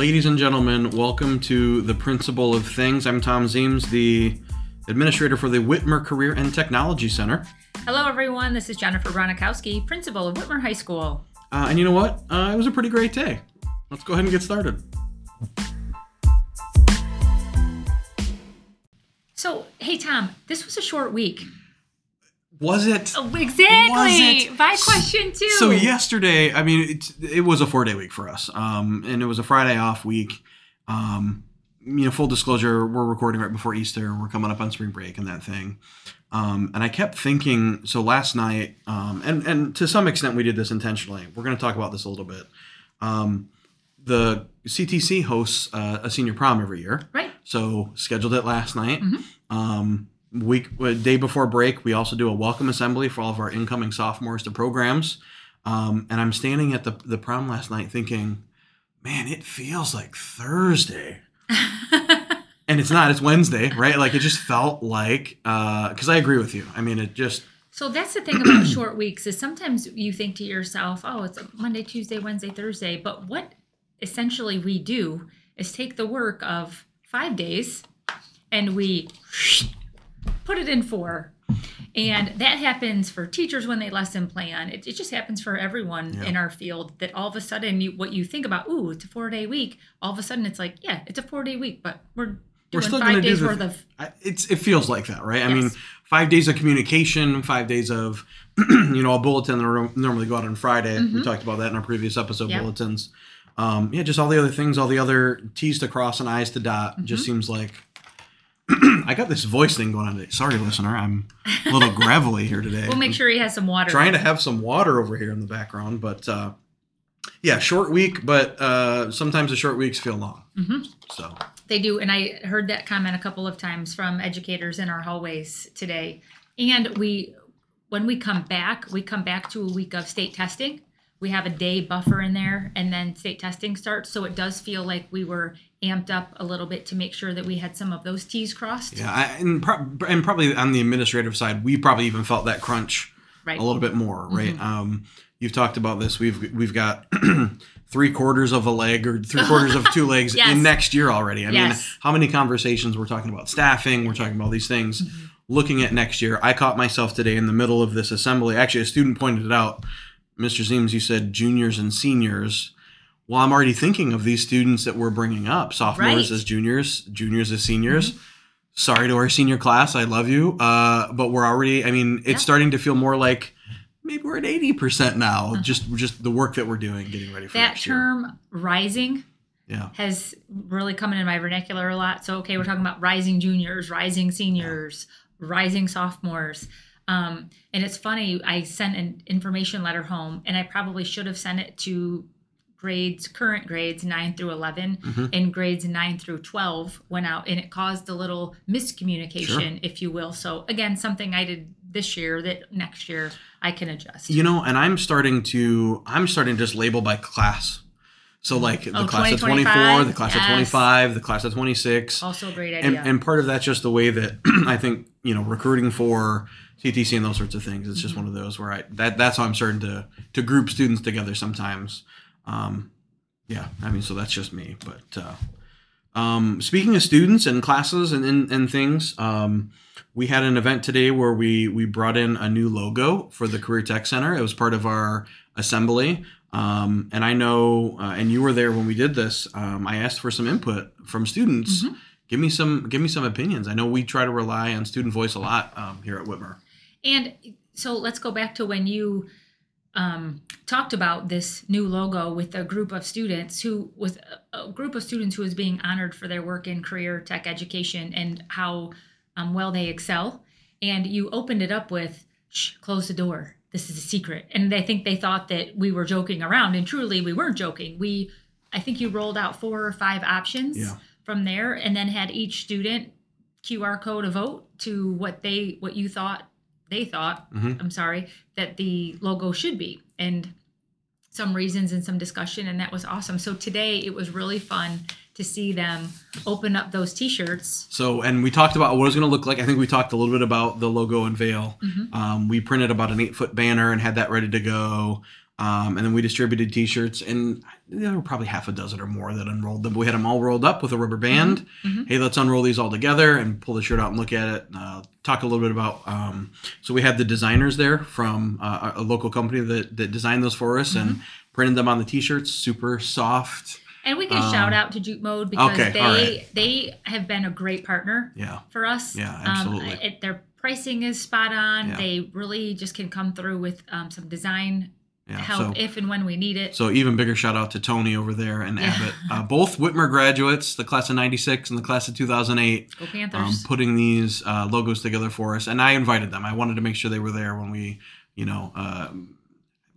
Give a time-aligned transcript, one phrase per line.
[0.00, 3.06] Ladies and gentlemen, welcome to the Principle of Things.
[3.06, 4.40] I'm Thom Zeems, the
[4.88, 7.46] administrator for the Whitmer Career and Technology Center.
[7.84, 8.54] Hello, everyone.
[8.54, 11.26] This is Jennifer Bronikowski, principal of Whitmer High School.
[11.52, 12.22] Uh, and you know what?
[12.30, 13.40] Uh, it was a pretty great day.
[13.90, 14.82] Let's go ahead and get started.
[19.34, 21.42] So, hey, Thom, this was a short week.
[22.60, 23.14] Was it?
[23.16, 23.90] Oh, exactly.
[23.90, 24.58] Was it?
[24.58, 25.48] My question, too.
[25.58, 29.22] So yesterday, I mean, it, it was a four day week for us, um, and
[29.22, 30.42] it was a Friday off week.
[30.86, 31.44] Um,
[31.82, 34.14] you know, full disclosure, we're recording right before Easter.
[34.14, 35.78] We're coming up on spring break and that thing.
[36.32, 37.86] Um, and I kept thinking.
[37.86, 41.26] So last night, um, and and to some extent, we did this intentionally.
[41.34, 42.44] We're going to talk about this a little bit.
[43.00, 43.48] Um,
[44.04, 47.08] the CTC hosts uh, a senior prom every year.
[47.14, 47.30] Right.
[47.44, 49.00] So scheduled it last night.
[49.00, 49.22] Mhm.
[49.48, 53.40] Um, week uh, day before break, we also do a welcome assembly for all of
[53.40, 55.18] our incoming sophomores to programs.
[55.64, 58.44] Um, and I'm standing at the the prom last night thinking,
[59.02, 61.20] man, it feels like Thursday.
[62.68, 63.10] And it's not.
[63.10, 63.98] It's Wednesday, right?
[63.98, 66.64] Like it just felt like because I agree with you.
[66.76, 70.36] I mean, it just so, that's the thing about short weeks is sometimes you think
[70.36, 72.96] to yourself, oh, it's a Monday, Tuesday, Wednesday, Thursday.
[72.96, 73.54] But what
[74.02, 77.82] essentially we do is take the work of five days
[78.50, 79.08] and we
[80.44, 81.32] put it in four.
[81.96, 84.68] And that happens for teachers when they lesson plan.
[84.68, 86.24] It, it just happens for everyone Yeah.
[86.24, 89.04] in our field that all of a sudden, you, what you think about, ooh, it's
[89.04, 91.56] a four day week, all of a sudden it's like, yeah, it's a four day
[91.56, 92.36] week, but we're
[92.72, 93.84] We're still five do days the- worth of.
[94.22, 95.42] It's it feels like that, right?
[95.42, 95.70] I mean,
[96.04, 98.24] five days of communication, five days of
[98.70, 100.96] you know a bulletin that normally go out on Friday.
[101.00, 101.24] We Mhm.
[101.24, 102.60] talked about that in our previous episode Yep.
[102.60, 103.08] bulletins.
[103.58, 106.50] Um, yeah, just all the other things, all the other T's to cross and I's
[106.50, 106.92] to dot.
[106.92, 107.04] Mm-hmm.
[107.06, 107.72] Just seems like
[109.06, 110.30] I got this voice thing going on today.
[110.30, 111.28] Sorry, listener, I'm
[111.66, 112.86] a little gravelly here today.
[112.88, 113.90] We'll make sure he has some water.
[113.90, 116.52] trying to have some water over here in the background, but uh,
[117.42, 120.42] yeah, short week, but uh, sometimes the short weeks feel long.
[120.56, 120.86] Mhm.
[121.12, 121.34] So
[121.68, 125.00] They do, and I heard that comment a couple of times from educators in our
[125.00, 126.22] hallways today.
[126.58, 127.34] And we,
[127.88, 130.80] when we come back, we come back to a week of state testing.
[131.20, 134.08] We have a day buffer in there, and then state testing starts.
[134.10, 137.32] So it does feel like we were amped up a little bit to make sure
[137.34, 138.96] that we had some of those T's crossed.
[138.96, 142.60] yeah, I, and, pro- and probably on the administrative side, we probably even felt that
[142.60, 143.12] crunch
[143.44, 143.58] Right.
[143.58, 144.52] a little bit more, right?
[144.54, 144.62] Mm-hmm.
[144.62, 145.04] Um,
[145.38, 146.18] you've talked about this.
[146.18, 147.06] We've we've got
[147.88, 150.50] three quarters of a leg or three quarters of two legs Yes.
[150.50, 151.46] in next year already.
[151.46, 154.04] I mean, how many conversations we're talking about staffing?
[154.06, 155.00] We're talking about these things.
[155.02, 155.26] Mm-hmm.
[155.48, 158.56] Looking at next year, I caught myself today in the middle of this assembly.
[158.56, 159.84] Actually, a student pointed it out.
[160.40, 160.64] Mr.
[160.64, 162.72] Zeems, you said juniors and seniors.
[163.28, 166.24] Well, I'm already thinking of these students that we're bringing up sophomores Right.
[166.24, 166.34] Mm-hmm.
[166.34, 168.18] as juniors, juniors as seniors.
[168.72, 171.84] Sorry to our senior class, I love you, uh, but we're already.
[171.84, 172.36] I mean, it's Yeah.
[172.38, 173.54] starting to feel more like
[174.02, 175.54] maybe we're at eighty percent now.
[175.60, 177.66] Just just the work that we're doing, getting ready for Uh-huh.
[177.66, 177.96] That next year.
[177.96, 179.24] term rising
[179.68, 180.34] Yeah, has
[180.68, 182.24] really come in my vernacular a lot.
[182.24, 185.06] So, okay, we're talking about rising juniors, rising seniors,
[185.38, 186.66] rising sophomores.
[187.10, 191.38] Um, and it's funny, I sent an information letter home, and I probably should have
[191.38, 192.24] sent it to
[192.76, 195.26] grades, current grades 9 through 11, Mm-hmm.
[195.32, 200.10] and grades 9 through 12 went out, and it caused a little miscommunication, if you
[200.10, 200.32] will.
[200.32, 204.30] So, again, something I did this year that next year I can adjust.
[204.30, 207.82] you know, and I'm starting to I'm starting to just label by class.
[208.42, 211.52] So like the Oh, class of 2025, 24, the class of 25, the class of
[211.52, 212.22] 26.
[212.22, 213.02] also a great and, idea.
[213.10, 216.46] and part of that's just the way that I think you know recruiting for
[216.82, 217.88] CTC and those sorts of things.
[217.88, 218.26] It's just Mm-hmm.
[218.26, 221.34] one of those where I that that's how I'm starting to to group students together
[221.34, 222.04] sometimes.
[222.46, 222.90] Um,
[223.48, 224.76] yeah, I mean, so that's just me.
[224.84, 229.72] But uh, um, speaking of students and classes and and, and things, um,
[230.14, 233.58] we had an event today where we we brought in a new logo for the
[233.58, 234.34] Career Tech Center.
[234.34, 235.26] It was part of our
[235.56, 236.24] assembly.
[236.52, 239.46] Um, and I know, uh, and you were there when we did this.
[239.54, 241.84] Um, I asked for some input from students.
[242.30, 243.66] Give me some, give me some opinions.
[243.66, 246.58] I know we try to rely on student voice a lot um, here at Whitmer.
[247.02, 247.34] And
[247.74, 249.28] so let's go back to when you
[249.96, 254.16] um, talked about this new logo with a group of students who was
[254.52, 257.48] a, a group of students who was being honored for their work in career tech
[257.48, 258.92] education and how
[259.36, 260.44] um, well they excel.
[260.80, 263.56] And you opened it up with, Shh, close the door.
[263.72, 264.46] This is a secret.
[264.52, 266.76] And I think they thought that we were joking around.
[266.76, 267.98] And truly, we weren't joking.
[267.98, 268.30] We,
[268.72, 270.96] I think you rolled out four or five options Yeah.
[271.30, 273.12] From there and then had each student
[273.62, 276.42] QR code a vote to what they what you thought
[276.90, 277.78] they thought Mhm.
[277.80, 280.52] I'm sorry that the logo should be and
[281.30, 285.02] some reasons and some discussion and that was awesome so today it was really fun
[285.34, 286.08] to see them
[286.48, 289.60] open up those t-shirts So, and we talked about what was going to look like.
[289.60, 291.78] I think we talked a little bit about the logo and veil.
[291.80, 292.12] Mhm.
[292.12, 295.22] Um, we printed about an eight foot banner and had that ready to go.
[295.60, 299.32] Um, and then we distributed T-shirts, and there were probably half a dozen or more
[299.34, 299.94] that unrolled them.
[299.94, 301.66] We had them all rolled up with a rubber band.
[301.84, 302.08] Mhm.
[302.08, 304.66] Hey, let's unroll these all together and pull the shirt out and look at it.
[304.74, 306.02] Uh, talk a little bit about.
[306.06, 306.50] Um,
[306.82, 310.54] so we had the designers there from uh, a local company that that designed those
[310.54, 311.20] for us and
[311.52, 312.50] printed them on the T-shirts.
[312.50, 313.80] Super soft.
[314.04, 316.46] And we can Um, shout out to Jute Mode because okay, they right.
[316.54, 318.60] they have been a great partner Yeah.
[318.70, 319.14] for us.
[319.14, 319.90] Yeah, Um, absolutely.
[320.02, 321.88] it, their pricing is spot on.
[321.90, 321.96] Yeah.
[321.96, 324.92] They really just can come through with um, some design
[325.30, 325.38] Yeah.
[325.38, 326.74] help so if and when we need it.
[326.74, 328.86] So even bigger shout out to Tony over there and Yeah.
[328.86, 333.04] Abbott, uh, both Whitmer graduates, the class of '96 and the class of 2008, Go
[333.04, 333.62] um, Panthers.
[333.64, 335.66] putting these uh, logos together for us.
[335.68, 336.44] And I invited them.
[336.44, 338.00] I wanted to make sure they were there when we,
[338.34, 339.36] you know, um,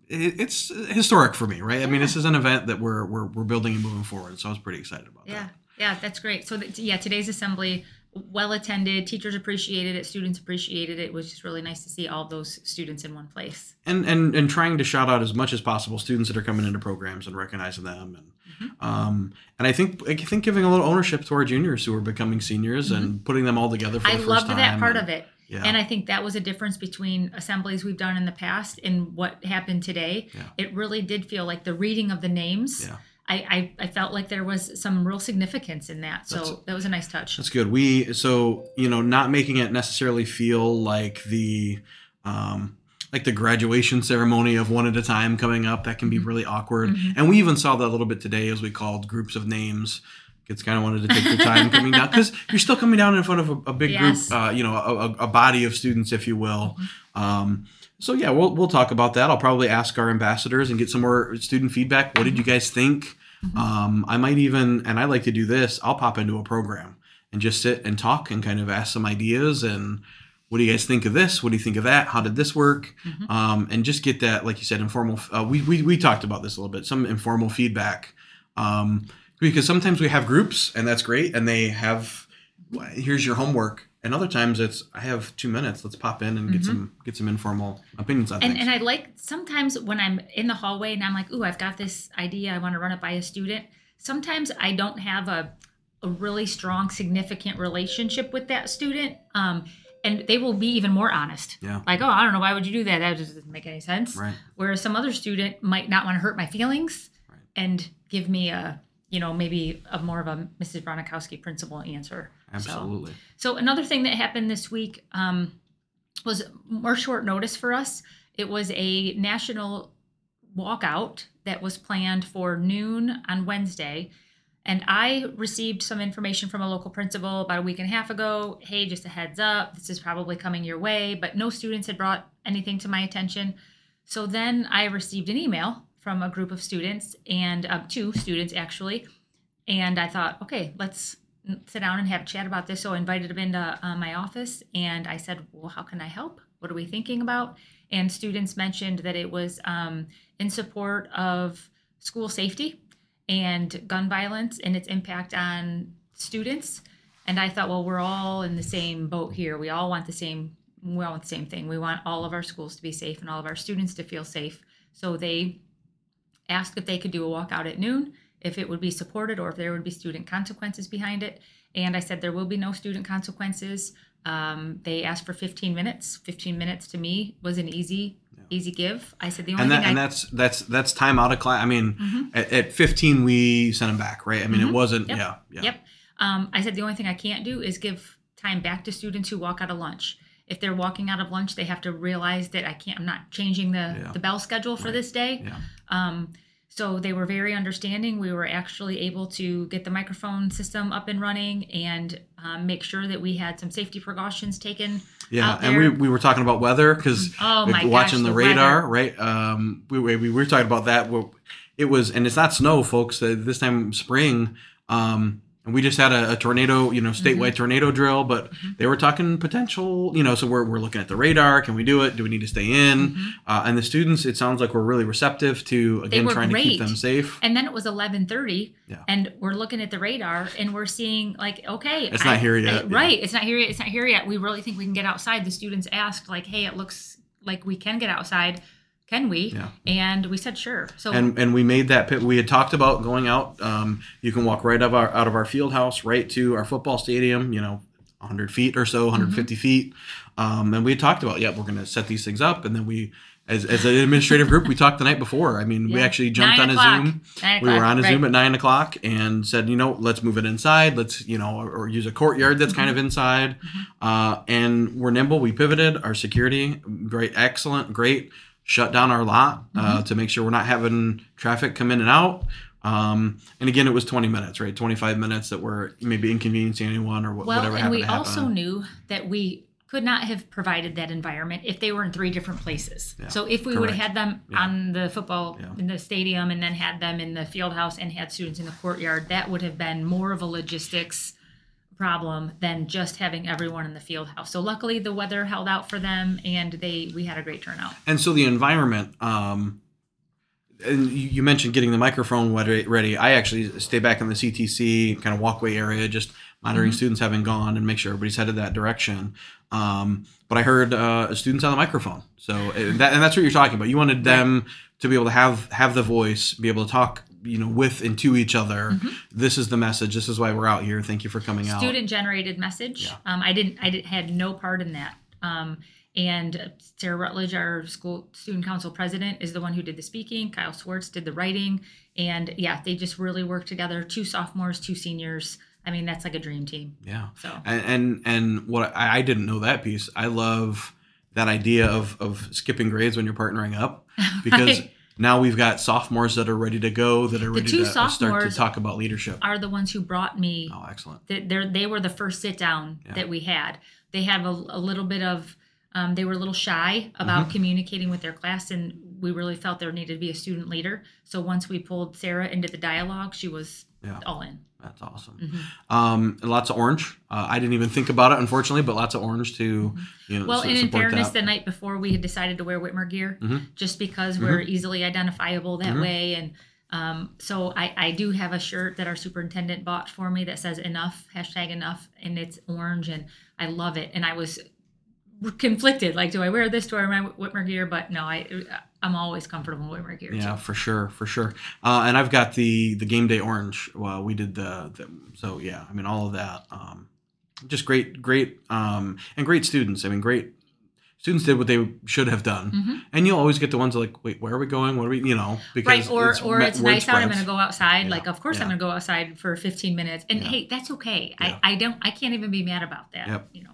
[0.08, 1.82] it, it's historic for me, right?
[1.82, 4.40] I mean, this is an event that we're we're, we're building and moving forward.
[4.40, 5.52] So I was pretty excited about yeah, that.
[5.80, 6.48] yeah, that's great.
[6.48, 7.86] So th- yeah, today's assembly
[8.32, 9.08] well attended.
[9.08, 10.06] Teachers appreciated it.
[10.06, 11.04] Students appreciated it.
[11.06, 13.74] It was just really nice to see all those students in one place.
[13.86, 16.66] and and and trying to shout out as much as possible students that are coming
[16.66, 18.30] into programs and recognizing them and
[18.62, 18.86] Mm-hmm.
[18.86, 22.02] um and i think i think giving a little ownership to our juniors who are
[22.02, 24.18] becoming seniors and putting them all together for Mm-hmm.
[24.18, 25.26] I the loved that part and- of it.
[25.48, 28.80] yeah And I think that was a difference between assemblies we've done in the past
[28.84, 30.30] and what happened today.
[30.36, 30.44] Yeah.
[30.60, 32.86] It really did feel like the reading of the names.
[32.86, 32.98] Yeah.
[33.28, 33.36] I,
[33.80, 36.28] I, I felt like there was some real significance in that.
[36.28, 37.38] So That's- that was a nice touch.
[37.38, 41.80] that's good we so you know not making it necessarily feel like the
[42.26, 42.78] um
[43.14, 46.26] like the graduation ceremony of one at a time coming up that can be Mhm.
[46.26, 47.14] really awkward Mhm.
[47.16, 50.02] and we even saw that a little bit today as we called groups of names
[50.48, 53.16] kids kind of wanted to take their time coming down because you're still coming down
[53.16, 54.28] in front of a, a big Yes.
[54.30, 56.76] group uh, you know a, a- a body of students if you will
[57.16, 57.66] um,
[58.00, 59.30] so yeah we'll, we'll talk about that.
[59.30, 62.18] I'll probably ask our ambassadors and get some more student feedback.
[62.18, 63.18] What did you guys think?
[63.46, 63.58] Mhm.
[63.58, 66.96] um, i might even and i like to do this i'll pop into a program
[67.34, 70.00] and just sit and talk and kind of ask some ideas and
[70.48, 71.42] what do you guys think of this?
[71.42, 72.08] What do you think of that?
[72.08, 72.94] How did this work?
[73.06, 73.30] Mhm.
[73.30, 76.42] um, and just get that like you said informal uh, we, we, we talked about
[76.44, 78.14] this a little bit some informal feedback.
[78.56, 79.08] Um,
[79.40, 82.28] because sometimes we have groups and that's great and they have
[82.92, 86.52] here's your homework and other times it's i have two minutes let's pop in and
[86.52, 86.66] get Mhm.
[86.66, 90.48] some get some informal opinions on And, things and I like sometimes when I'm in
[90.48, 92.54] the hallway and I'm like, ooh, I've got this idea.
[92.54, 93.66] I want to run it by a student.
[93.98, 95.54] Sometimes I don't have a,
[96.02, 99.18] a really strong, significant relationship with that student.
[99.34, 99.66] Um,
[100.04, 101.58] and they will be even more honest.
[101.62, 101.82] Yeah.
[101.88, 102.42] Like, oh, I don't know.
[102.42, 103.00] Why would you do that?
[103.00, 104.18] That just doesn't make any sense.
[104.18, 107.40] right Whereas some other student might not want to hurt my feelings Right.
[107.56, 110.82] and give me a, you know, maybe a more of a Mrs.
[110.84, 112.32] Bronikowski principle answer.
[112.60, 113.14] So- absolutely
[113.44, 115.60] so another thing that happened this week um,
[116.26, 118.02] was more short notice for us.
[118.36, 119.92] It was a national
[120.58, 124.12] walkout that was planned for noon on Wednesday.
[124.66, 128.10] And I received some information from a local principal about a week and a half
[128.10, 128.60] ago.
[128.62, 131.14] Hey, just a heads up, this is probably coming your way.
[131.14, 133.56] But no students had brought anything to my attention.
[134.06, 138.54] So then I received an email from a group of students and uh, two students
[138.54, 139.06] actually.
[139.68, 141.18] And I thought, okay, let's
[141.66, 142.82] sit down and have a chat about this.
[142.82, 146.08] So I invited them into uh, my office and I said, well, how can I
[146.08, 146.40] help?
[146.60, 147.58] What are we thinking about?
[147.92, 150.08] And students mentioned that it was um,
[150.40, 151.70] in support of
[152.00, 152.80] school safety
[153.30, 156.82] and gun violence and its impact on students.
[157.28, 159.58] And I thought, well, we're all in the same boat here.
[159.58, 160.56] We all want the same.
[160.82, 161.68] We all want the same thing.
[161.68, 164.04] We want all of our schools to be safe and all of our students to
[164.04, 164.62] feel safe.
[164.92, 165.60] So they
[166.50, 168.14] asked if they could do a walkout at noon,
[168.44, 171.42] if it would be supported, or if there would be student consequences behind it.
[171.76, 173.94] And I said there will be no student consequences.
[174.26, 176.18] Um, they asked for 15 minutes.
[176.18, 178.18] 15 minutes to me was an easy,
[178.50, 179.16] easy give.
[179.20, 181.40] I said the only and that thing and I that's that's that's time out of
[181.40, 182.30] class i mean Mhm.
[182.34, 184.72] at, at 15 we sent them back right i mean it Mhm.
[184.74, 185.18] wasn't Yep.
[185.18, 185.76] yeah yeah Yep.
[186.20, 189.30] Um, I said the only thing I can't do is give time back to students
[189.30, 190.18] who walk out of lunch.
[190.48, 193.00] If they're walking out of lunch, they have to realize that I can't.
[193.00, 194.12] I'm not changing the Yeah.
[194.14, 194.94] the bell schedule for Right.
[194.94, 195.42] this day.
[195.46, 195.60] yeah
[195.90, 196.32] Um,
[196.76, 198.18] so they were very understanding.
[198.20, 202.84] We were actually able to get the microphone system up and running and um, make
[202.84, 205.02] sure that we had some safety precautions taken.
[205.30, 208.36] yeah and we, we were talking about weather because Oh my gosh, watching the, the
[208.36, 211.34] radar right um we, we, we were talking about that Well,
[211.78, 214.58] it was and it's not snow folks this time spring
[214.90, 217.56] um and we just had a, a tornado you know statewide Mm-hmm.
[217.58, 218.78] tornado drill but Mhm.
[218.78, 221.84] they were talking potential you know so we're, we're looking at the radar can we
[221.84, 223.30] do it do we need to stay in Mhm.
[223.48, 226.80] uh, and the students it sounds like we're really receptive to again trying to keep
[226.80, 228.98] them safe And then it was 11:30, Yeah.
[229.08, 232.74] and we're looking at the radar, and we're seeing like, okay, It's not here yet,
[232.74, 232.96] I- yeah.
[233.02, 233.20] right?
[233.22, 233.58] It's not here.
[233.58, 233.70] yet.
[233.70, 234.28] It's not here yet.
[234.28, 235.46] We really think we can get outside.
[235.46, 238.62] The students asked, like, hey, it looks like we can get outside.
[239.14, 239.54] Can we?
[239.54, 239.68] Yeah.
[239.86, 240.90] And we said sure.
[240.98, 242.24] So and and we made that pit.
[242.24, 243.62] We had talked about going out.
[243.62, 246.56] Um, you can walk right out of our out of our field house right to
[246.56, 247.54] our football stadium.
[247.54, 247.82] You know,
[248.18, 249.94] 100 feet or so, 150 feet.
[250.36, 252.76] Um, and we had talked about, yeah, we're going to set these things up, and
[252.76, 253.12] then we
[253.48, 255.60] as, as an administrative group, we talked the night before.
[255.60, 257.02] I mean, we actually jumped Nine on o'clock.
[257.02, 257.22] a Zoom.
[257.44, 258.10] Nine We were on a right.
[258.14, 260.96] Zoom at nine o'clock and said, you know, let's move it inside.
[260.96, 263.06] Let's, you know, or, or use a courtyard that's kind of Mm-hmm.
[263.06, 263.58] inside.
[264.02, 265.42] Uh, and we're nimble.
[265.42, 266.02] We pivoted.
[266.06, 266.76] Our security,
[267.10, 268.32] great, excellent, great.
[268.64, 270.04] Shut down our lot uh, Mm-hmm.
[270.04, 272.46] to make sure we're not having traffic come in and out.
[272.84, 274.76] Um, and again, it was 20 minutes, right?
[274.76, 278.84] 25 minutes that were maybe inconveniencing anyone or wh- Well, whatever and we also knew
[279.08, 283.16] that we could not have provided that environment if they were in three different places.
[283.20, 284.60] Yeah, so if we would have had them Yeah.
[284.64, 285.68] on the football Yeah.
[285.78, 288.66] in the stadium and then had them in the field house and had students in
[288.66, 291.34] the courtyard, that would have been more of a logistics
[291.98, 294.52] problem than just having everyone in the field house.
[294.52, 297.94] So luckily the weather held out for them and they we had a great turnout.
[298.08, 299.82] And so the environment, um,
[300.86, 302.86] and you mentioned getting the microphone ready.
[302.86, 303.16] ready.
[303.16, 306.32] I actually stay back in the CTC kind of walkway area, just
[306.62, 306.96] monitoring Mm-hmm.
[306.98, 309.34] students having gone and make sure everybody's headed that direction.
[309.72, 313.52] Um, but I heard uh, students on the microphone, so that, and that's what you're
[313.52, 313.88] talking about.
[313.90, 314.66] You wanted them
[315.00, 318.02] to be able to have have the voice, be able to talk, you know, with
[318.02, 318.92] and to each other.
[318.92, 319.10] Mm-hmm.
[319.32, 320.16] This is the message.
[320.16, 321.02] This is why we're out here.
[321.02, 321.80] Thank you for coming out.
[321.80, 323.06] student generated message.
[323.06, 323.16] Yeah.
[323.26, 323.80] Um, I didn't.
[323.82, 325.16] I did, had no part in that.
[325.42, 325.80] Um,
[326.16, 330.52] and Sarah Rutledge, our school student council president, is the one who did the speaking.
[330.52, 331.82] Kyle Swartz did the writing,
[332.16, 334.04] and yeah, they just really worked together.
[334.04, 335.58] Two sophomores, two seniors.
[335.86, 336.98] I mean, that's like a dream team.
[337.04, 337.30] Yeah.
[337.40, 340.10] So and and, and what I, I didn't know that piece.
[340.16, 340.94] I love
[341.34, 344.06] that idea of of skipping grades when you're partnering up
[344.44, 344.92] because Right.
[345.24, 348.12] Now we've got sophomores that are ready to go that are ready to start
[348.44, 349.38] to talk about leadership.
[349.42, 351.26] are the ones who brought me Oh, excellent.
[351.28, 353.14] they they were the first sit down Yeah.
[353.14, 353.80] that we had.
[354.12, 355.58] They have a, a little bit of,
[355.96, 357.52] um, they were a little shy about Mm-hmm.
[357.52, 361.02] communicating with their class, and we really felt there needed to be a student leader.
[361.24, 364.20] So once we pulled Sarah into the dialogue, she was Yeah.
[364.26, 364.60] all in.
[364.82, 365.38] That's awesome.
[365.42, 365.96] Mm-hmm.
[365.96, 367.18] Um, lots of orange.
[367.32, 369.70] Uh, I didn't even think about it, unfortunately, but lots of orange to you
[370.30, 370.40] know.
[370.42, 370.46] Mm-hmm.
[370.48, 371.40] Well, su- and in fairness, that.
[371.40, 373.74] the night before we had decided to wear Whitmer gear, Mhm.
[373.76, 376.02] just because we're easily identifiable that Mhm.
[376.02, 376.52] way, and
[376.92, 380.60] um, so I, I do have a shirt that our superintendent bought for me that
[380.60, 383.26] says enough hashtag enough, and it's orange, and
[383.58, 384.12] I love it.
[384.14, 384.60] And I was
[385.58, 386.88] conflicted, like, do I wear this?
[386.88, 387.86] Do I wear my Whitmer gear?
[387.86, 388.46] But no, I
[389.04, 390.34] I'm always comfortable in my gear.
[390.34, 390.58] Yeah, too.
[390.58, 391.54] for sure, for sure.
[391.84, 393.92] Uh, and I've got the the game day orange.
[393.94, 395.86] Well, we did the, the so yeah.
[395.90, 396.66] I mean, all of that.
[396.72, 397.10] Um,
[397.68, 400.04] just great, great, um, and great students.
[400.06, 400.54] I mean, great
[401.18, 402.72] students did what they should have done.
[402.72, 403.02] Mhm.
[403.14, 404.98] And you'll always get the ones like, wait, where are we going?
[404.98, 405.24] What are we?
[405.24, 407.16] You know, because Right, or or it's nice out.
[407.16, 408.06] I'm going to go outside.
[408.06, 408.64] Yeah, Like, of course, yeah.
[408.64, 410.48] I'm going to go outside for 15 minutes, and Yeah.
[410.50, 411.34] hey, that's okay.
[411.40, 413.28] I I don't I can't even be mad about that.
[413.28, 413.50] Yep.
[413.54, 413.70] You know.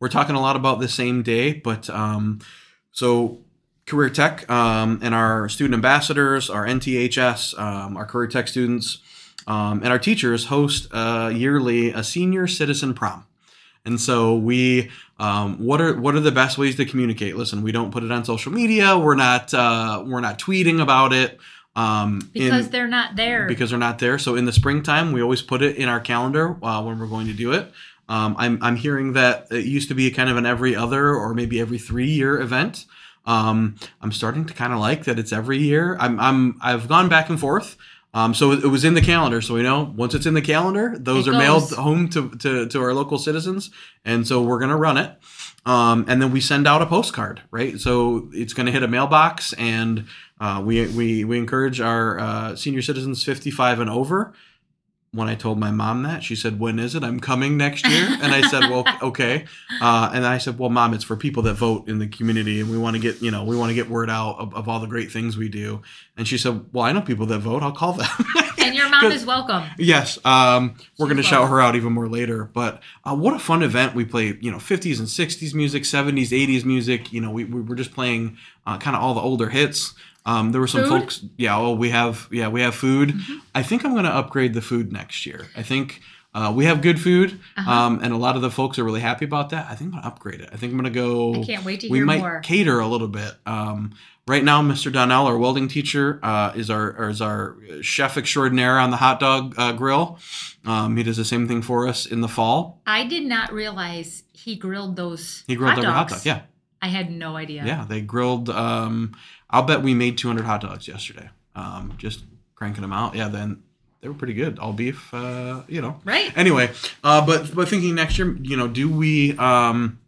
[0.00, 2.38] we're talking a lot about the same day, but um,
[2.92, 3.40] so
[3.86, 8.98] career tech um, and our student ambassadors, our NTHS, um, our career tech students,
[9.46, 13.26] um, and our teachers host uh, yearly a senior citizen prom.
[13.84, 17.36] And so we, um, what are what are the best ways to communicate?
[17.36, 18.98] Listen, we don't put it on social media.
[18.98, 21.38] We're not uh, we're not tweeting about it.
[21.76, 23.46] Um, in- Because they're not there.
[23.46, 24.18] because they're not there.
[24.18, 27.26] So in the springtime, we always put it in our calendar uh, when we're going
[27.26, 27.70] to do it.
[28.08, 31.34] Um, I'm, I'm hearing that it used to be kind of an every other or
[31.34, 32.86] maybe every three year event.
[33.26, 35.96] Um, I'm starting to kind of like that it's every year.
[35.98, 37.76] I'm, I'm I've gone back and forth.
[38.14, 39.40] Um, so it, was in the calendar.
[39.40, 42.68] So we know once it's in the calendar, those It are mailed home to, to,
[42.68, 43.70] to our local citizens.
[44.04, 45.18] And so we're going to run it.
[45.66, 47.80] Um, and then we send out a postcard, right?
[47.80, 50.04] So it's going to hit a mailbox, and
[50.38, 54.34] uh, we, we we encourage our uh, senior citizens 55 and over.
[55.14, 57.04] When I told my mom that, she said, "When is it?
[57.04, 59.44] I'm coming next year." And I said, "Well, okay."
[59.80, 62.70] Uh, and I said, "Well, mom, it's for people that vote in the community, and
[62.70, 64.80] we want to get you know we want to get word out of, of all
[64.80, 65.82] the great things we do."
[66.16, 67.62] And she said, "Well, I know people that vote.
[67.62, 68.08] I'll call them."
[68.58, 69.64] and your mom is welcome.
[69.78, 72.44] Yes, um, we're going to shout her out even more later.
[72.44, 73.94] But uh, what a fun event!
[73.94, 77.12] We play you know, 50s and 60s music, 70s, 80s music.
[77.12, 79.94] You know, we, we were just playing uh, kind of all the older hits.
[80.26, 80.90] Um, there were some Food?
[80.92, 81.00] Mm-hmm.
[81.00, 81.24] folks.
[81.36, 83.14] Yeah, oh, we have yeah we have food.
[83.54, 85.46] I think I'm going to upgrade the food next year.
[85.56, 86.00] I think.
[86.36, 87.70] Uh, we have good food, Uh-huh.
[87.70, 89.68] um, and a lot of the folks are really happy about that.
[89.70, 90.48] I think I'm gonna upgrade it.
[90.52, 91.32] I think I'm gonna go.
[91.42, 92.40] I can't wait to hear we might more.
[92.40, 93.34] cater a little bit.
[93.46, 93.92] Um,
[94.26, 94.92] right now, Mr.
[94.92, 99.54] Donnell, our welding teacher, uh, is our is our chef extraordinaire on the hot dog
[99.56, 100.18] uh, grill.
[100.66, 102.80] Um, he does the same thing for us in the fall.
[102.84, 105.44] I did not realize he grilled those.
[105.46, 106.24] He grilled hot every hot dogs.
[106.24, 106.26] dog.
[106.26, 106.40] Yeah,
[106.84, 107.62] I had no idea.
[107.64, 107.86] yeah.
[107.88, 108.50] They grilled.
[108.50, 109.16] Um,
[109.48, 111.30] I'll bet we made 200 hot dogs yesterday.
[111.56, 112.24] Um, just
[112.54, 113.14] cranking them out.
[113.14, 113.62] Yeah, then
[114.02, 114.58] they were pretty good.
[114.58, 115.14] All beef.
[115.14, 115.98] Uh, you know.
[116.04, 116.30] Right.
[116.36, 116.70] Anyway,
[117.02, 119.98] uh, but but thinking next year, you know, do we um,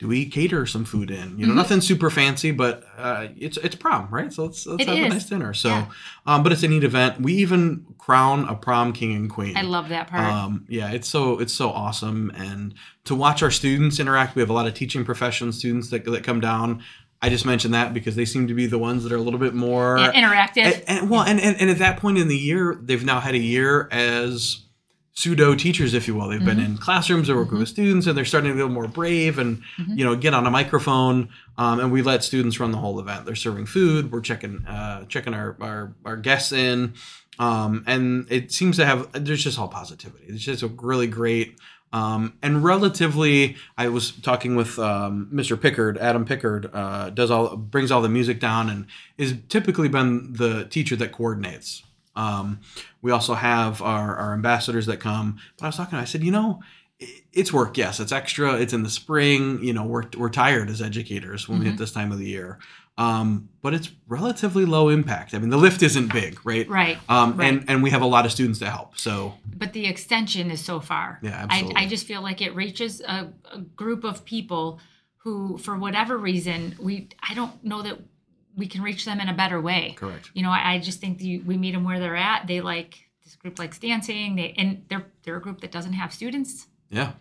[0.00, 1.38] do we cater some food in?
[1.38, 1.56] You know, Mhm.
[1.56, 4.32] nothing super fancy, but uh, it's it's prom, right?
[4.32, 5.52] So let's let's It have a nice dinner.
[5.54, 5.86] So, Yeah.
[6.26, 7.20] um, but it's a neat event.
[7.20, 9.56] We even crown a prom king and queen.
[9.56, 10.24] I love that part.
[10.26, 14.34] Um, yeah, it's so it's so awesome, and to watch our students interact.
[14.34, 16.82] We have a lot of teaching profession students that that come down.
[17.22, 19.38] I just mentioned that because they seem to be the ones that are a little
[19.38, 20.64] bit more Yeah, interactive.
[20.64, 23.34] and, and well, and, and and at that point in the year, they've now had
[23.34, 24.60] a year as
[25.12, 26.28] pseudo teachers, if you will.
[26.28, 26.72] They've been Mm-hmm.
[26.72, 30.04] in classrooms, they're working with students, and they're starting to feel more brave and you
[30.04, 31.28] know get on a microphone.
[31.58, 33.26] Um, and we let students run the whole event.
[33.26, 34.10] They're serving food.
[34.12, 36.94] We're checking uh, checking our, our our guests in,
[37.38, 39.08] um, and it seems to have.
[39.12, 40.24] There's just all positivity.
[40.28, 41.56] It's just a really great.
[41.92, 45.60] Um, and relatively, I was talking with um, Mr.
[45.60, 45.98] Pickard.
[45.98, 48.86] Adam Pickard uh, does all brings all the music down and
[49.18, 51.82] is typically been the teacher that coordinates.
[52.20, 52.60] Um,
[53.02, 55.38] we also have our, our ambassadors that come.
[55.56, 56.60] But I was talking, I said, you know,
[57.32, 57.78] it's work.
[57.78, 58.54] Yes, it's extra.
[58.54, 59.64] It's in the spring.
[59.64, 62.58] You know, we're, we're tired as educators when we hit this time of the year.
[62.98, 65.32] Um, but it's relatively low impact.
[65.32, 66.68] I mean, the lift isn't big, right?
[66.68, 66.98] right.
[67.08, 67.48] Um, right.
[67.48, 68.98] and, and we have a lot of students to help.
[68.98, 71.18] So but the extension is so far.
[71.22, 71.76] Yeah, I, absolutely.
[71.76, 74.80] I just feel like it reaches a, a group of people
[75.22, 77.98] who, for whatever reason, we I don't know that
[78.56, 79.94] we can reach them in a better way.
[79.96, 80.30] correct.
[80.34, 82.46] You know, I, I just think the, we meet them where they're at.
[82.46, 84.36] They like this group likes dancing.
[84.36, 87.12] They and they're they're a group that doesn't have students Yeah.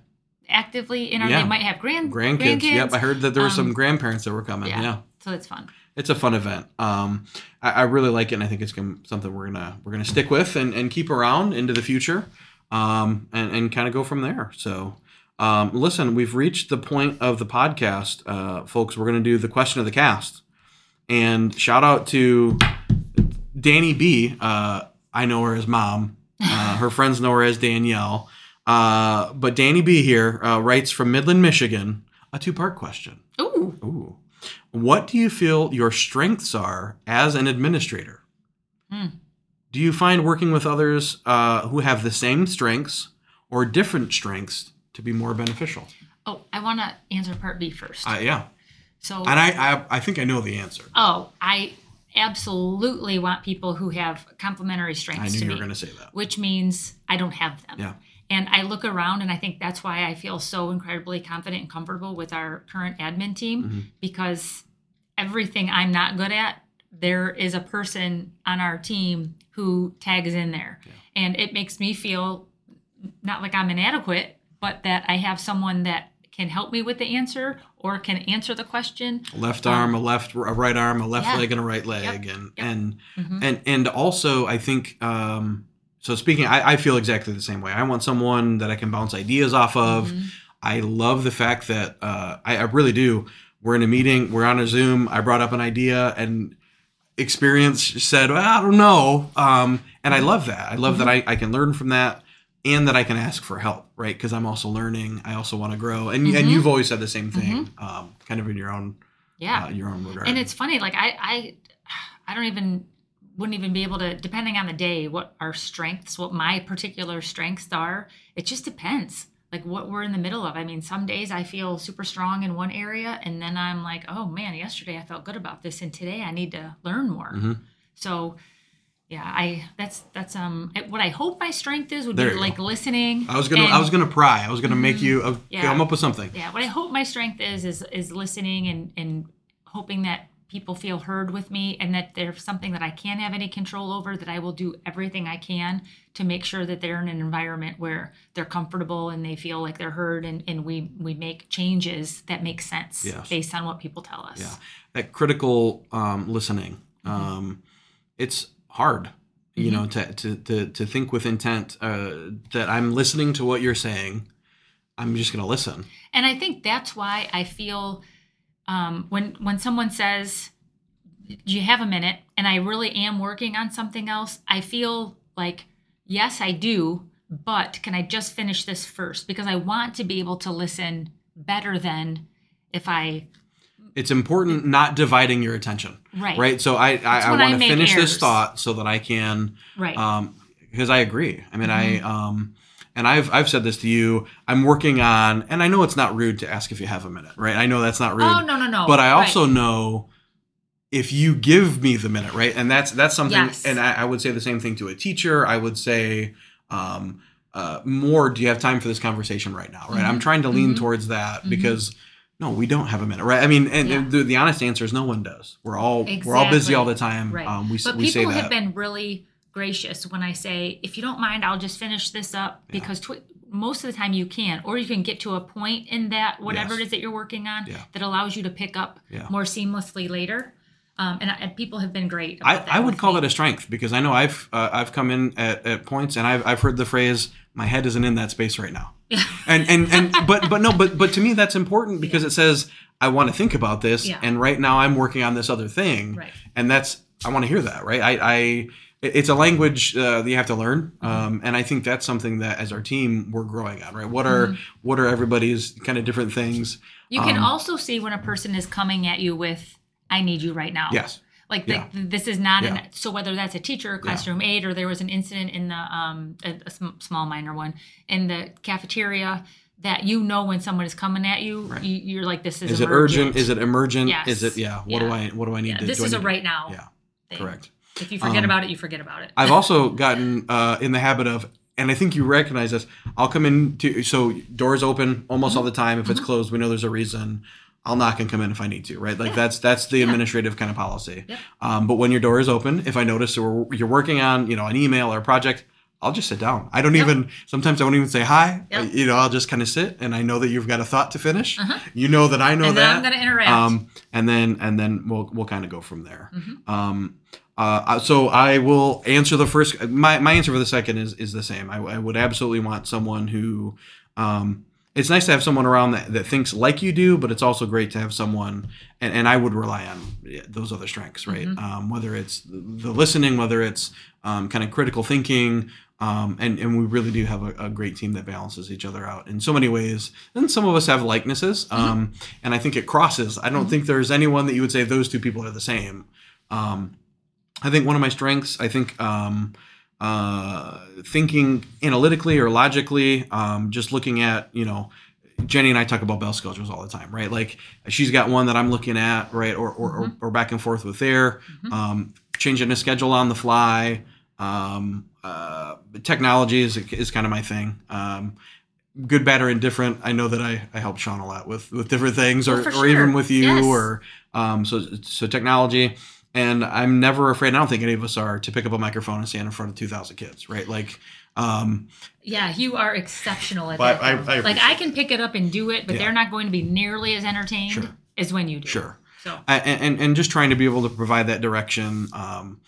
[0.49, 1.29] actively in our.
[1.29, 1.41] Yeah.
[1.43, 2.63] They might have grand Grandkids.
[2.63, 2.93] Yep.
[2.93, 4.69] I heard that there were some Um, grandparents that were coming.
[4.69, 4.81] yeah.
[4.81, 4.97] yeah.
[5.23, 5.69] So it's fun.
[5.95, 6.65] it's a fun event.
[6.79, 7.25] Um,
[7.61, 10.05] I, I really like it, and I think it's gonna, something we're gonna we're gonna
[10.05, 12.25] stick with and, and keep around into the future,
[12.71, 14.51] um, and and kind of go from there.
[14.55, 14.95] So,
[15.39, 18.97] um, listen, we've reached the point of the podcast, uh, folks.
[18.97, 20.41] We're gonna do the question of the cast,
[21.09, 22.57] and shout out to
[23.59, 24.35] Danny B.
[24.39, 26.17] Uh, I know her as mom.
[26.41, 28.29] Uh, her friends know her as Danielle.
[28.67, 30.03] Uh, but Danny B.
[30.03, 33.21] here uh, writes from Midland, Michigan, a two part question.
[33.41, 33.77] Ooh.
[33.83, 34.15] Ooh.
[34.71, 38.21] What do you feel your strengths are as an administrator?
[38.91, 39.07] Hmm.
[39.71, 43.09] Do you find working with others uh, who have the same strengths
[43.49, 45.87] or different strengths to be more beneficial?
[46.25, 48.07] Oh, I want to answer part B first.
[48.07, 48.45] Uh, yeah.
[48.99, 50.83] So And I, I, I think I know the answer.
[50.95, 51.73] Oh, I
[52.15, 55.75] absolutely want people who have complementary strengths I knew to you me, were going to
[55.75, 56.13] say that.
[56.13, 57.77] which means I don't have them.
[57.79, 57.93] Yeah.
[58.29, 61.69] And I look around and I think that's why I feel so incredibly confident and
[61.71, 63.83] comfortable with our current admin team Mhm.
[64.01, 64.63] because
[65.17, 70.51] everything I'm not good at, there is a person on our team who tags in
[70.51, 70.79] there.
[70.85, 70.91] Yeah.
[71.15, 72.47] And it makes me feel
[73.23, 76.08] not like I'm inadequate, but that I have someone that
[76.39, 79.21] can help me with the answer or can answer the question.
[79.35, 81.37] Left arm, a left, a right arm, a left Yeah.
[81.37, 82.65] leg, and a right leg, and Yep.
[82.69, 83.39] and Mhm.
[83.43, 85.65] and and also I think um,
[85.99, 86.15] so.
[86.15, 87.73] Speaking, I, I feel exactly the same way.
[87.73, 90.11] I want someone that I can bounce ideas off of.
[90.11, 90.23] Mhm.
[90.63, 93.25] I love the fact that uh, I, I really do.
[93.61, 95.09] We're in a meeting, we're on a Zoom.
[95.11, 96.55] I brought up an idea, and
[97.17, 100.71] experience said, well, "I don't know," um, and I love that.
[100.71, 102.23] I love that I, I can learn from that,
[102.65, 104.15] and that I can ask for help, right?
[104.15, 105.21] Because I'm also learning.
[105.25, 106.49] I also want to grow, and and Mhm.
[106.51, 108.95] you've always said the same thing, um, kind of in your own
[109.37, 109.65] Yeah.
[109.65, 110.27] uh, your own regard.
[110.27, 111.55] and it's funny like i i
[112.27, 112.85] i don't even
[113.37, 117.21] wouldn't even be able to depending on the day what our strengths what my particular
[117.21, 121.05] strengths are it just depends like what we're in the middle of i mean some
[121.05, 124.97] days i feel super strong in one area and then i'm like oh man yesterday
[124.97, 127.59] i felt good about this and today i need to learn more Mhm.
[127.95, 128.35] so
[129.09, 132.57] yeah i that's that's um what i hope my strength is would There be like
[132.57, 132.63] go.
[132.63, 134.45] listening I was gonna and- I was gonna pry.
[134.45, 135.01] I was gonna make Mhm.
[135.01, 135.61] you uh, Yeah.
[135.63, 136.29] come up with something.
[136.33, 139.25] yeah what i hope my strength is is is listening and and
[139.65, 143.33] hoping that people feel heard with me and that there's something that i can't have
[143.35, 145.81] any control over that i will do everything i can
[146.15, 149.77] to make sure that they're in an environment where they're comfortable and they feel like
[149.77, 153.29] they're heard and, and we we make changes that make sense Yes.
[153.29, 154.55] based on what people tell us Yeah.
[154.93, 156.81] That critical um, listening.
[157.05, 157.61] Um,
[158.17, 159.09] it's hard,
[159.55, 162.11] you know, to, to, to, to think with intent uh,
[162.53, 164.27] that I'm listening to what you're saying.
[164.97, 165.85] I'm just going to listen.
[166.13, 168.03] And I think that's why I feel
[168.67, 170.51] um, when when someone says,
[171.27, 175.17] "Do you have a minute?" and I really am working on something else, I feel
[175.35, 175.65] like,
[176.05, 179.27] yes, I do, but can I just finish this first?
[179.27, 182.27] Because I want to be able to listen better than
[182.71, 183.27] if I
[183.99, 186.61] It's important not dividing your attention, right right?
[186.61, 188.11] So I, I, I want to finish errors.
[188.11, 190.35] this thought so that I can right um
[190.71, 192.05] because i agree i mean Mm-hmm.
[192.05, 192.53] i um
[192.95, 196.15] and i've i've said this to you i'm working on and i know it's not
[196.15, 198.41] rude to ask if you have a minute right i know that's not rude oh
[198.49, 199.25] no no no but i Right.
[199.25, 200.09] also know
[200.91, 203.65] if you give me the minute right and that's that's something Yes.
[203.65, 206.35] and I, I would say the same thing to a teacher i would say
[206.69, 207.21] um
[207.55, 210.21] uh, more do you have time for this conversation right now right i'm Mhm.
[210.27, 210.77] trying to lean Mhm.
[210.77, 211.49] towards that Mhm.
[211.49, 211.95] because
[212.39, 214.05] no we don't have a minute right i mean and, Yeah.
[214.07, 216.95] the, the honest answer is no one does we're all we're all busy all the
[216.95, 217.47] time Right.
[217.47, 220.95] um, we, But we say people that have been really gracious when I say, if
[220.95, 222.79] you don't mind, I'll just finish this up Yeah.
[222.79, 225.87] because tw- most of the time you can, or you can get to a point
[225.89, 226.79] in that whatever Yes.
[226.81, 227.83] it is that you're working on Yeah.
[227.93, 228.99] that allows you to pick up
[229.29, 230.53] more seamlessly later.
[230.99, 232.39] Um, and, and people have been great.
[232.43, 233.17] I, that I would call me.
[233.19, 236.27] it a strength because I know I've uh, I've come in at, at points and
[236.27, 238.93] I've, I've heard the phrase my head isn't in that space right now
[239.47, 242.69] and and and but but no but but to me that's important because it says
[243.01, 244.19] I want to think about this Yeah.
[244.21, 246.31] and right now I'm working on this other thing Right.
[246.55, 248.67] and that's I want to hear that right I I
[249.01, 251.05] it's a language uh, that you have to learn Mm-hmm.
[251.07, 254.25] um, and I think that's something that as our team we're growing on right what
[254.25, 254.61] are Mm-hmm.
[254.87, 256.77] what are everybody's kind of different things
[257.09, 259.79] You can Um, also see when a person is coming at you with,
[260.11, 261.85] "I need you right now." yes Like the, Yeah.
[261.93, 262.75] this is not Yeah.
[262.75, 265.67] an so whether that's a teacher, a classroom aide, or there was an incident in
[265.69, 267.73] the um a, a sm- small minor one
[268.07, 269.43] in the cafeteria
[269.81, 271.83] that you know when someone is coming at you, Right.
[271.83, 274.27] you you're like this is is it urgent is it emergent Yes.
[274.27, 276.13] is it yeah what do I what do I need Yeah, to this do is
[276.13, 276.67] a to- right now.
[276.71, 276.87] yeah
[277.29, 277.37] thing.
[277.39, 279.31] correct If you forget Um, about it, you forget about it.
[279.35, 282.85] I've also gotten uh, in the habit of, and I think you recognize this.
[283.17, 285.57] I'll come in to so doors open almost Mm-hmm.
[285.57, 285.99] all the time.
[285.99, 287.43] If it's closed, we know there's a reason.
[287.85, 288.99] I'll knock and come in if I need to.
[288.99, 291.25] Right, like that's that's the administrative kind of policy.
[291.61, 294.55] Um, but when your door is open, if I notice or you're working on you
[294.55, 295.65] know an email or a project.
[296.01, 296.69] I'll just sit down.
[296.71, 297.07] I don't Yep.
[297.09, 297.29] even.
[297.45, 298.63] Sometimes I won't even say hi.
[298.71, 298.81] Yep.
[298.81, 300.85] Uh, You know, I'll just kind of sit, and I know that you've got a
[300.85, 301.59] thought to finish.
[301.59, 301.77] Uh-huh.
[301.93, 302.95] You know that I know and that.
[302.95, 303.49] I'm going to interact.
[303.49, 306.31] Um, and then and then we'll we'll kind of go from there.
[306.33, 306.69] Mhm.
[306.73, 307.15] Um,
[307.57, 309.89] uh, so I will answer the first.
[309.89, 311.69] My, my answer for the second is is the same.
[311.69, 313.75] I, I would absolutely want someone who.
[314.15, 314.63] Um,
[314.99, 317.65] it's nice to have someone around that, that thinks like you do, but it's also
[317.65, 318.67] great to have someone,
[319.01, 321.47] and, and I would rely on those other strengths, right?
[321.47, 321.57] Mhm.
[321.57, 323.91] Um, whether it's the listening, whether it's
[324.23, 325.69] um, kind of critical thinking,
[326.01, 329.05] um, and and we really do have a, a great team that balances each other
[329.05, 330.11] out in so many ways.
[330.35, 333.37] And some of us have likenesses, um, and I think it crosses.
[333.37, 336.05] I don't think there's anyone that you would say those two people are the same.
[336.51, 336.95] Um,
[337.61, 339.53] I think one of my strengths, I think, um,
[340.01, 344.89] uh, thinking analytically or logically, um, just looking at, you know,
[345.45, 347.31] Jenny and I talk about bell schedules all the time, right?
[347.31, 347.57] Like
[347.87, 349.55] she's got one that I'm looking at, right?
[349.55, 351.71] Or, or, or, or back and forth with there, Mhm.
[351.71, 354.01] um, changing a schedule on the fly.
[354.37, 357.79] Um, uh, technology is, is kind of my thing.
[357.89, 358.35] Um,
[359.07, 359.99] good, bad, or indifferent.
[360.03, 362.63] I know that I, I help Sean a lot with, with different things or, Oh,
[362.63, 363.65] for or even with you Yes.
[363.65, 364.01] or,
[364.33, 365.95] um, so, so technology
[366.33, 367.53] and I'm never afraid.
[367.55, 369.51] I don't think any of us are to pick up a microphone and stand in
[369.51, 370.67] front of 2,000 kids, right?
[370.67, 370.99] Like,
[371.35, 371.87] um,
[372.21, 374.03] yeah, you are exceptional at that.
[374.03, 374.31] I- though.
[374.33, 376.03] I like I can pick it up and do it, but Yeah.
[376.03, 377.89] they're not going to be nearly as entertained Sure.
[378.17, 378.67] as when you do.
[378.67, 378.99] sure.
[379.23, 382.61] So I- and, and just trying to be able to provide that direction, um,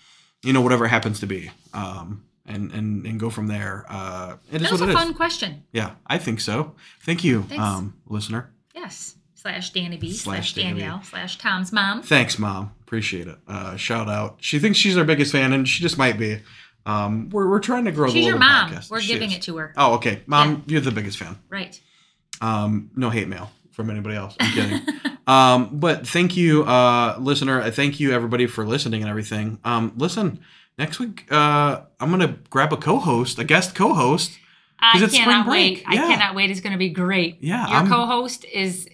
[0.44, 3.86] you know, whatever it happens to be, um, and and and go from there.
[3.88, 5.00] Uh, it is that was what a it is.
[5.02, 5.64] fun question.
[5.72, 6.76] Yeah, I think so.
[7.06, 7.64] Thank you, Thanks.
[7.64, 8.52] um, listener.
[8.76, 9.16] Yes.
[9.42, 12.04] Slash Danny B Slash slash, Danny Danielle slash Thom's mom.
[12.04, 12.74] Thanks, mom.
[12.82, 13.38] Appreciate it.
[13.48, 14.38] Uh, shout out.
[14.40, 16.40] She thinks she's our biggest fan, and she just might be.
[16.86, 18.70] Um, we're, we're trying to grow the She's your mom.
[18.72, 18.92] podcast.
[18.92, 19.38] We're She giving is.
[19.38, 19.74] it to her.
[19.78, 20.64] Oh, okay, mom.
[20.68, 21.38] You're the biggest fan.
[21.50, 21.80] Right.
[22.40, 24.36] Um, no hate mail from anybody else.
[24.40, 24.82] I'm kidding.
[25.28, 27.70] um, but thank you, uh, listener.
[27.72, 29.58] Thank you, everybody, for listening and everything.
[29.64, 30.40] Um, listen,
[30.78, 34.38] next week, uh, I'm gonna grab a co-host, a guest co-host.
[34.80, 35.78] I it's spring cannot break.
[35.78, 35.84] wait.
[35.88, 36.50] I cannot wait.
[36.50, 37.38] It's going to be great.
[37.42, 38.88] Yeah, Your I'm- co-host is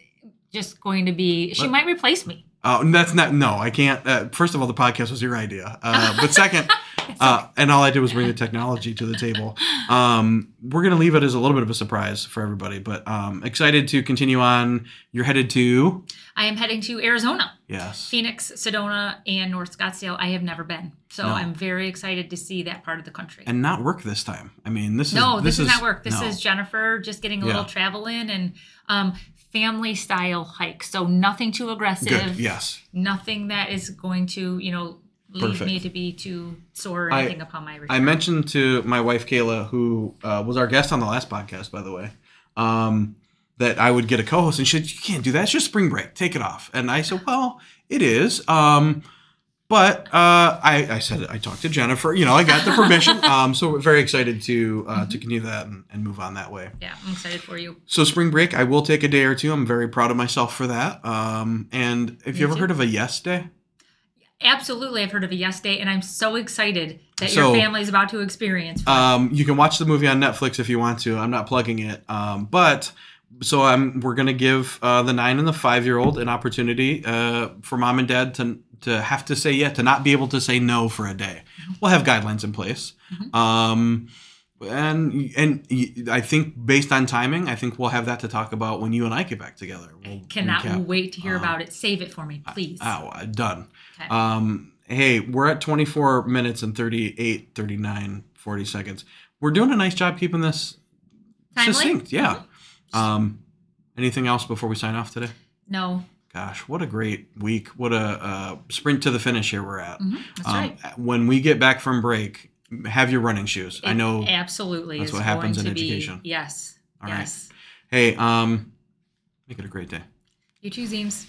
[0.51, 1.53] just going to be.
[1.53, 2.45] She might replace me.
[2.63, 3.33] Oh, that's not.
[3.33, 4.05] No, I can't.
[4.05, 5.79] Uh, first of all, the podcast was your idea.
[5.81, 6.69] Uh, but second,
[7.19, 9.55] uh, and all I did was bring the technology to the table.
[9.89, 13.07] Um, we're gonna leave it as a little bit of a surprise for everybody, but
[13.07, 14.86] um, excited to continue on.
[15.12, 16.03] You're headed to
[16.36, 18.07] I am heading to Arizona, yes.
[18.10, 20.17] Phoenix, Sedona, and North Scottsdale.
[20.19, 21.29] I have never been, so No.
[21.33, 23.43] I'm very excited to see that part of the country.
[23.47, 24.51] and not work this time.
[24.65, 26.03] I mean, this is no, this, is, not work.
[26.03, 26.27] This no.
[26.27, 27.53] is Jennifer just getting a Yeah.
[27.53, 28.53] little travel in and
[28.88, 29.13] um,
[29.57, 30.83] family style hike.
[30.83, 32.09] So nothing too aggressive.
[32.09, 32.35] good.
[32.37, 34.97] Yes, Nothing that is going to, you know,
[35.31, 35.65] lead Perfect.
[35.71, 37.95] me to be too sore or I- anything upon my return.
[37.95, 41.71] I mentioned to my wife Kayla, who uh, was our guest on the last podcast,
[41.71, 42.11] by the way,
[42.55, 43.15] um,
[43.57, 45.43] that I would get a co-host, and she said, "You can't do that.
[45.43, 46.13] It's just spring break.
[46.13, 49.01] Take it off." And I said, "Well, it is." Um,
[49.69, 52.13] but uh, I, I said I talked to Jennifer.
[52.13, 53.23] You know, I got the permission.
[53.23, 56.51] um, so we're very excited to uh, to continue that and, and move on that
[56.51, 56.69] way.
[56.82, 57.77] yeah, I'm excited for you.
[57.86, 59.51] So spring break, I will take a day or two.
[59.51, 61.03] I'm very proud of myself for that.
[61.06, 62.62] Um, and have Me you ever too.
[62.62, 63.47] heard of a yes day?
[64.39, 67.82] Absolutely, I've heard of a Yes Day, and I'm so excited that So- your family
[67.82, 68.86] is about to experience.
[68.86, 71.17] Um, you can watch the movie on Netflix if you want to.
[71.17, 72.91] I'm not plugging it, um, but
[73.41, 77.03] so I'm we're gonna give uh, the nine and the five year old an opportunity
[77.05, 80.27] uh, for mom and dad to to have to say yeah to not be able
[80.29, 81.43] to say no for a day.
[81.81, 82.93] We'll have guidelines in place.
[83.33, 84.07] Um,
[84.61, 88.81] and and I think based on timing, I think we'll have that to talk about
[88.81, 89.89] when you and I get back together.
[90.03, 90.85] We'll Cannot recap.
[90.85, 91.71] wait to hear Um, about it.
[91.73, 92.79] Save it for me, please.
[92.81, 93.67] Oh, uh, done.
[93.99, 94.09] Okay.
[94.09, 99.05] Um, hey, we're at 24 minutes and 38, 39, 40 seconds.
[99.39, 100.77] We're doing a nice job keeping this
[101.55, 101.73] Timely?
[101.73, 102.11] succinct.
[102.11, 102.41] Yeah.
[102.93, 103.39] Um,
[103.97, 105.30] anything else before we sign off today?
[105.69, 107.69] No, Gosh, what a great week!
[107.69, 110.00] What a uh, sprint to the finish here we're at.
[110.00, 111.00] Mhm, that's Um, right.
[111.00, 112.52] When we get back from break,
[112.86, 113.82] have your running shoes.
[113.84, 114.23] I know.
[114.23, 116.19] absolutely that's what happens in be- education.
[116.23, 116.78] yes.
[117.02, 117.19] All right.
[117.19, 117.50] yes.
[117.89, 118.71] Hey, um,
[119.47, 120.02] make it a great day.
[120.62, 121.26] You too, Zeems.